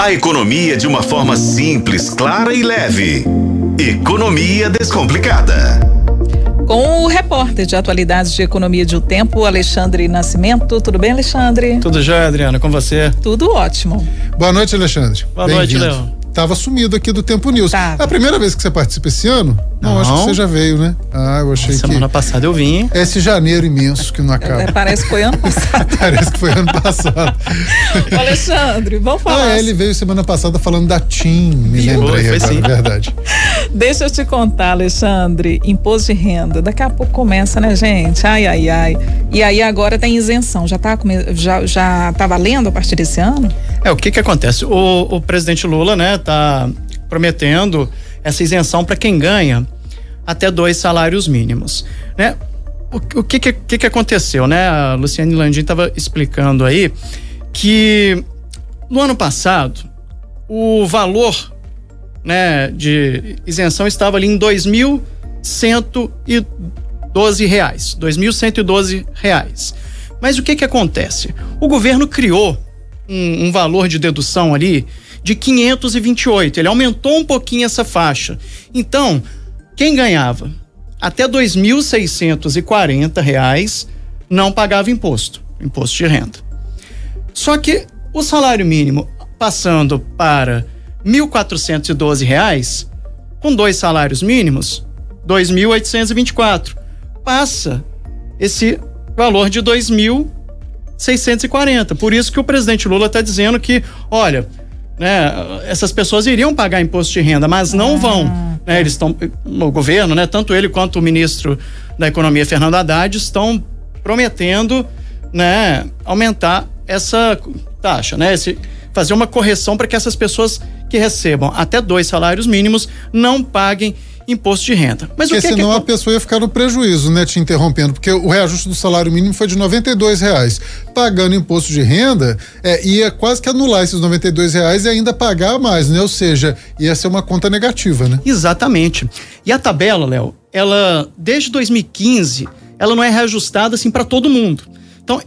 [0.00, 3.22] A economia de uma forma simples, clara e leve.
[3.78, 5.78] Economia Descomplicada.
[6.66, 10.80] Com o repórter de atualidades de economia de O Tempo, Alexandre Nascimento.
[10.80, 11.80] Tudo bem, Alexandre?
[11.80, 13.10] Tudo jóia, Adriana, com você?
[13.22, 14.08] Tudo ótimo.
[14.38, 15.26] Boa noite, Alexandre.
[15.34, 16.19] Boa noite, Léo.
[16.32, 17.72] Tava sumido aqui do Tempo News.
[17.72, 18.02] Tava.
[18.02, 19.58] É a primeira vez que você participa esse ano?
[19.80, 20.00] Não, Não.
[20.00, 20.94] acho que você já veio, né?
[21.12, 22.12] Ah, eu achei Semana que.
[22.12, 22.88] passada eu vim.
[22.94, 24.62] Esse janeiro imenso que não acaba.
[24.62, 25.86] É, parece que foi ano passado.
[25.98, 27.34] Parece que foi ano passado.
[28.18, 29.44] Alexandre, vamos falar.
[29.44, 32.00] Ah, é, ele veio semana passada falando da TIM, me Viu?
[32.00, 32.60] lembrei Foi, agora, sim.
[32.60, 33.14] verdade.
[33.74, 35.60] Deixa eu te contar, Alexandre.
[35.64, 36.62] Imposto de renda.
[36.62, 38.26] Daqui a pouco começa, né, gente?
[38.26, 38.96] Ai, ai, ai.
[39.32, 40.66] E aí agora tem isenção.
[40.66, 40.98] Já tá,
[41.32, 43.48] já, já tá valendo a partir desse ano?
[43.84, 44.64] É, o que que acontece?
[44.64, 46.68] O, o presidente Lula, né, tá
[47.08, 47.88] prometendo
[48.22, 49.66] essa isenção para quem ganha
[50.26, 51.84] até dois salários mínimos,
[52.16, 52.36] né?
[52.92, 54.68] O, o que, que que que aconteceu, né?
[54.68, 56.92] A Luciane Landim estava explicando aí
[57.52, 58.22] que
[58.88, 59.80] no ano passado
[60.48, 61.52] o valor,
[62.22, 65.02] né, de isenção estava ali em dois mil
[65.42, 66.44] cento e
[67.12, 69.74] doze reais, dois mil cento e doze reais.
[70.20, 71.34] Mas o que que acontece?
[71.60, 72.58] O governo criou
[73.10, 74.86] um, um valor de dedução ali
[75.22, 76.60] de 528.
[76.60, 78.38] Ele aumentou um pouquinho essa faixa.
[78.72, 79.20] Então,
[79.76, 80.50] quem ganhava
[81.00, 83.88] até R$ 2.640
[84.28, 86.38] não pagava imposto, imposto de renda.
[87.34, 90.64] Só que o salário mínimo passando para
[91.04, 92.86] R$ 1.412,
[93.40, 94.86] com dois salários mínimos,
[95.26, 96.76] 2.824.
[97.24, 97.82] Passa
[98.38, 98.78] esse
[99.16, 100.28] valor de 2.000
[101.00, 101.94] 640.
[101.94, 104.46] Por isso que o presidente Lula está dizendo que, olha,
[104.98, 105.32] né,
[105.66, 107.96] essas pessoas iriam pagar imposto de renda, mas não ah.
[107.96, 108.24] vão.
[108.24, 108.80] Né, tá.
[108.80, 111.58] eles estão, o governo, né, tanto ele quanto o ministro
[111.98, 113.64] da Economia, Fernando Haddad, estão
[114.02, 114.86] prometendo
[115.32, 117.38] né, aumentar essa
[117.80, 118.58] taxa, né, esse,
[118.92, 123.94] fazer uma correção para que essas pessoas que recebam até dois salários mínimos não paguem
[124.32, 125.10] imposto de renda.
[125.16, 127.24] Mas Porque o que é que senão a acon- pessoa ia ficar no prejuízo, né?
[127.26, 130.60] Te interrompendo, porque o reajuste do salário mínimo foi de 92 reais.
[130.94, 135.58] Pagando imposto de renda, é, ia quase que anular esses 92 reais e ainda pagar
[135.58, 136.00] mais, né?
[136.00, 138.20] Ou seja, ia ser uma conta negativa, né?
[138.24, 139.08] Exatamente.
[139.44, 142.48] E a tabela, Léo, ela desde 2015,
[142.78, 144.64] ela não é reajustada assim para todo mundo.
[145.02, 145.20] Então,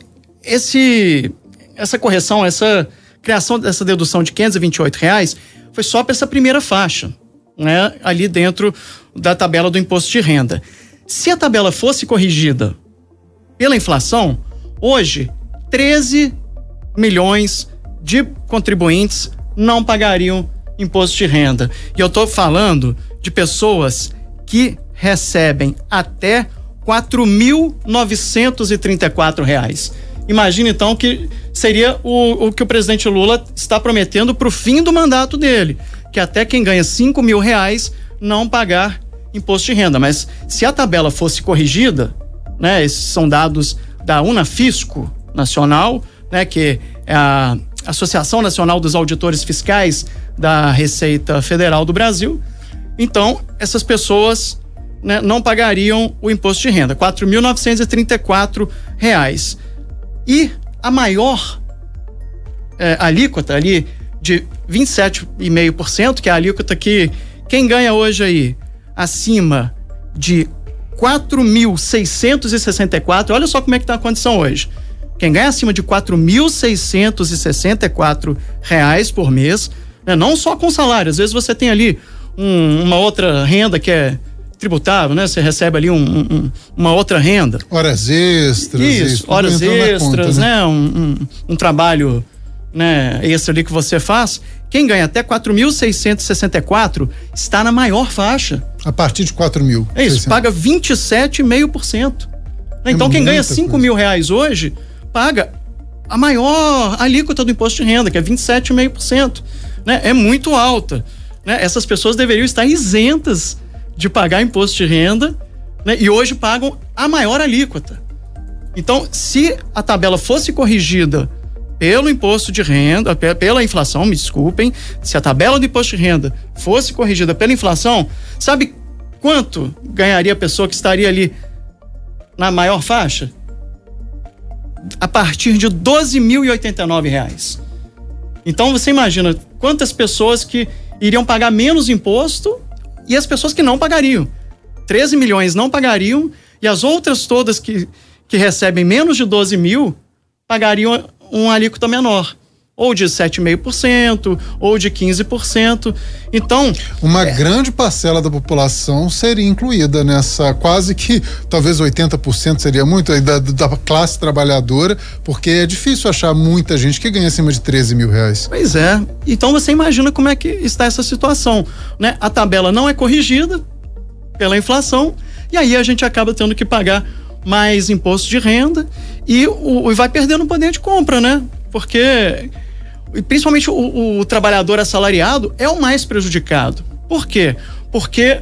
[0.44, 1.32] esse
[1.76, 2.88] essa correção, essa
[3.22, 5.36] criação dessa dedução de 528 reais
[5.72, 7.12] foi só para essa primeira faixa,
[7.58, 8.74] né, ali dentro
[9.16, 10.62] da tabela do imposto de renda.
[11.06, 12.76] Se a tabela fosse corrigida
[13.58, 14.40] pela inflação,
[14.82, 15.30] hoje
[15.70, 16.34] 13
[16.98, 17.70] milhões
[18.02, 21.72] de contribuintes não pagariam imposto de renda.
[21.98, 24.14] E eu estou falando de pessoas
[24.46, 26.48] que recebem até
[26.86, 29.94] 4.934 reais.
[30.28, 34.82] Imagina então que seria o, o que o presidente Lula está prometendo para o fim
[34.82, 35.78] do mandato dele,
[36.14, 37.92] que até quem ganha cinco mil reais
[38.22, 39.02] não pagar
[39.34, 40.00] imposto de renda.
[40.00, 42.16] Mas se a tabela fosse corrigida,
[42.60, 43.76] né, esses são dados
[44.06, 47.58] da Unafisco Nacional, né, que é a
[47.88, 50.06] Associação Nacional dos Auditores Fiscais
[50.38, 52.40] da Receita Federal do Brasil.
[52.98, 54.62] Então, essas pessoas
[55.02, 59.58] né, não pagariam o imposto de renda, 4.934 reais.
[60.28, 60.52] E
[60.82, 61.60] a maior
[62.78, 63.88] é, alíquota ali
[64.22, 67.10] de 27,5%, que é a alíquota que
[67.48, 68.56] quem ganha hoje aí
[68.96, 69.74] acima
[70.16, 70.48] de
[70.98, 74.70] 4.664, olha só como é que tá a condição hoje.
[75.20, 79.70] Quem ganha acima de 4.664 reais por mês,
[80.06, 81.98] né, não só com salário, às vezes você tem ali
[82.38, 84.18] um- uma outra renda que é
[84.60, 85.28] tributável, né?
[85.28, 87.60] Você recebe ali um- um- um- uma outra renda.
[87.70, 88.82] Horas extras.
[88.82, 90.64] Isso, tudo horas extras, conta, né?
[90.66, 91.18] Um, um-
[91.50, 92.24] um trabalho
[92.74, 94.42] né, extra ali que você faz.
[94.74, 98.64] Quem ganha até 4.664 está na maior faixa.
[98.84, 99.88] A partir de 4 mil.
[99.94, 100.26] É isso, 600.
[100.26, 102.28] paga 27,5%.
[102.84, 103.82] Né, Então, quem ganha muita 5 coisa.
[103.84, 104.74] mil reais hoje,
[105.14, 105.54] paga
[106.10, 109.44] a maior alíquota do imposto de renda, que é 27,5%.
[109.86, 110.02] Né?
[110.06, 111.06] É muito alta.
[111.46, 111.64] Né?
[111.64, 113.60] Essas pessoas deveriam estar isentas
[113.96, 115.38] de pagar imposto de renda
[115.86, 115.96] né?
[116.00, 118.02] e hoje pagam a maior alíquota.
[118.76, 121.30] Então, se a tabela fosse corrigida
[121.84, 124.72] pelo imposto de renda, pe- pela inflação, me desculpem,
[125.02, 128.08] se a tabela do imposto de renda fosse corrigida pela inflação,
[128.40, 128.74] sabe
[129.20, 131.34] quanto ganharia a pessoa que estaria ali
[132.38, 133.30] na maior faixa?
[134.98, 137.62] A partir de 12.089 reais.
[138.46, 140.70] Então você imagina quantas pessoas que
[141.02, 142.62] iriam pagar menos imposto
[143.10, 144.26] e as pessoas que não pagariam.
[144.88, 146.32] 13 milhões não pagariam
[146.62, 147.90] e as outras todas que,
[148.26, 149.94] que recebem menos de 12 mil
[150.48, 152.36] pagariam uma alíquota menor.
[152.76, 155.96] ou de 7,5% ou de 15%.
[156.32, 157.32] Então, uma é...
[157.32, 163.70] grande parcela da população seria incluída nessa, quase que talvez 80% seria muito da, da
[163.78, 168.48] classe trabalhadora, porque é difícil achar muita gente que ganha acima de 13 mil reais.
[168.48, 169.00] Pois é.
[169.28, 171.64] Então você imagina como é que está essa situação,
[172.00, 172.18] né?
[172.20, 173.62] A tabela não é corrigida
[174.36, 175.14] pela inflação
[175.52, 177.06] e aí a gente acaba tendo que pagar
[177.46, 178.88] mais imposto de renda
[179.28, 181.42] e, o, e vai perdendo o poder de compra, né?
[181.72, 182.50] Porque
[183.28, 186.84] principalmente o, o trabalhador assalariado é o mais prejudicado.
[187.08, 187.56] Por quê?
[187.92, 188.42] Porque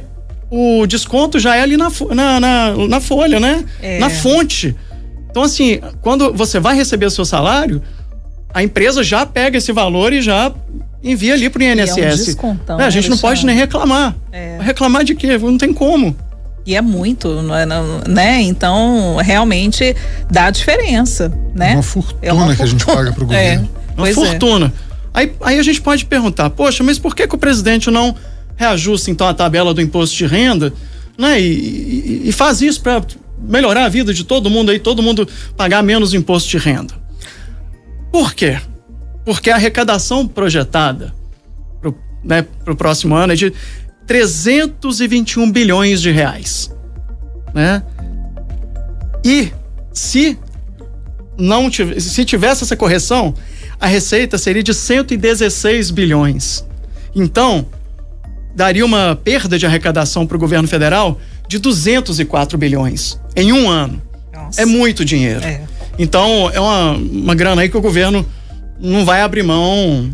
[0.50, 3.64] o desconto já é ali na, na, na, na folha, né?
[3.80, 3.98] É.
[3.98, 4.74] Na fonte.
[5.30, 7.82] Então, assim, quando você vai receber o seu salário,
[8.52, 10.52] a empresa já pega esse valor e já
[11.02, 11.96] envia ali para o INSS.
[11.96, 14.14] E é um descontão, é, a gente né, não pode nem reclamar.
[14.30, 14.58] É.
[14.60, 15.38] Reclamar de quê?
[15.38, 16.14] Não tem como.
[16.64, 18.40] E é muito, é, né?
[18.42, 19.96] Então, realmente
[20.30, 21.72] dá diferença, né?
[21.72, 22.56] É uma fortuna, é uma fortuna.
[22.56, 23.70] que a gente paga para o é, governo.
[23.96, 24.72] É, uma fortuna.
[25.12, 28.14] Aí, aí a gente pode perguntar, poxa, mas por que, que o presidente não
[28.56, 30.72] reajusta então a tabela do imposto de renda,
[31.18, 31.40] né?
[31.40, 33.02] E, e, e faz isso para
[33.40, 36.94] melhorar a vida de todo mundo aí, todo mundo pagar menos imposto de renda.
[38.10, 38.58] Por quê?
[39.24, 41.12] Porque a arrecadação projetada
[41.80, 43.52] para o né, próximo ano é de
[44.06, 46.70] 321 bilhões de reais.
[47.54, 47.82] Né?
[49.24, 49.52] E
[49.92, 50.38] se
[51.38, 53.34] não tivesse, se tivesse essa correção,
[53.80, 56.64] a receita seria de 116 bilhões.
[57.14, 57.66] Então,
[58.54, 64.00] daria uma perda de arrecadação para o governo federal de 204 bilhões em um ano.
[64.32, 64.62] Nossa.
[64.62, 65.44] É muito dinheiro.
[65.44, 65.62] É.
[65.98, 68.26] Então, é uma, uma grana aí que o governo
[68.80, 70.10] não vai abrir mão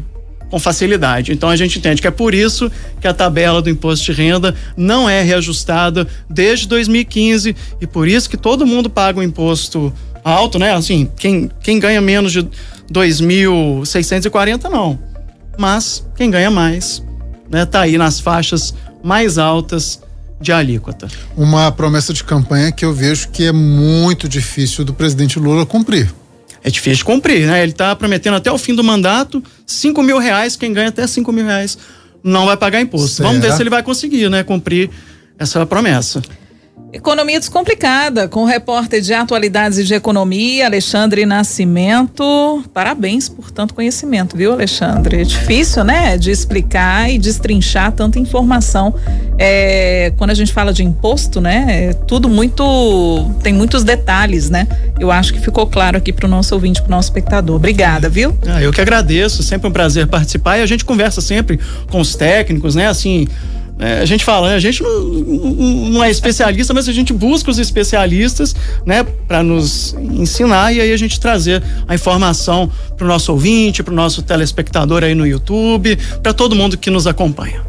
[0.51, 1.33] com facilidade.
[1.33, 4.55] Então a gente entende que é por isso que a tabela do imposto de renda
[4.77, 9.93] não é reajustada desde 2015 e por isso que todo mundo paga um imposto
[10.25, 10.75] alto, né?
[10.75, 12.43] Assim, quem, quem ganha menos de
[12.93, 14.99] 2.640 não.
[15.59, 17.03] Mas quem ganha mais,
[17.51, 20.01] né, tá aí nas faixas mais altas
[20.41, 21.09] de alíquota.
[21.37, 26.13] Uma promessa de campanha que eu vejo que é muito difícil do presidente Lula cumprir
[26.63, 27.63] é difícil de cumprir, né?
[27.63, 31.33] Ele está prometendo até o fim do mandato 5 mil reais, quem ganha até 5
[31.33, 31.79] mil reais
[32.23, 33.09] não vai pagar imposto.
[33.09, 33.29] Será?
[33.29, 34.43] Vamos ver se ele vai conseguir, né?
[34.43, 34.91] Cumprir
[35.39, 36.21] essa promessa.
[36.91, 42.65] Economia descomplicada, com o repórter de atualidades de economia, Alexandre Nascimento.
[42.73, 45.21] Parabéns por tanto conhecimento, viu, Alexandre?
[45.21, 48.95] É difícil, né, de explicar e destrinchar tanta informação.
[49.37, 53.31] É, quando a gente fala de imposto, né, é tudo muito.
[53.43, 54.67] tem muitos detalhes, né?
[54.99, 57.57] Eu acho que ficou claro aqui para o nosso ouvinte, para o nosso espectador.
[57.57, 58.35] Obrigada, viu?
[58.47, 61.61] Ah, eu que agradeço, sempre um prazer participar e a gente conversa sempre
[61.91, 63.29] com os técnicos, né, assim
[63.79, 64.57] é, a gente fala, né?
[64.57, 65.01] a gente não,
[65.91, 68.55] não, é especialista, mas a gente busca os especialistas,
[68.85, 73.83] né, para nos ensinar e aí a gente trazer a informação para o nosso ouvinte,
[73.83, 77.63] para o nosso telespectador aí no YouTube, para todo mundo que nos acompanha.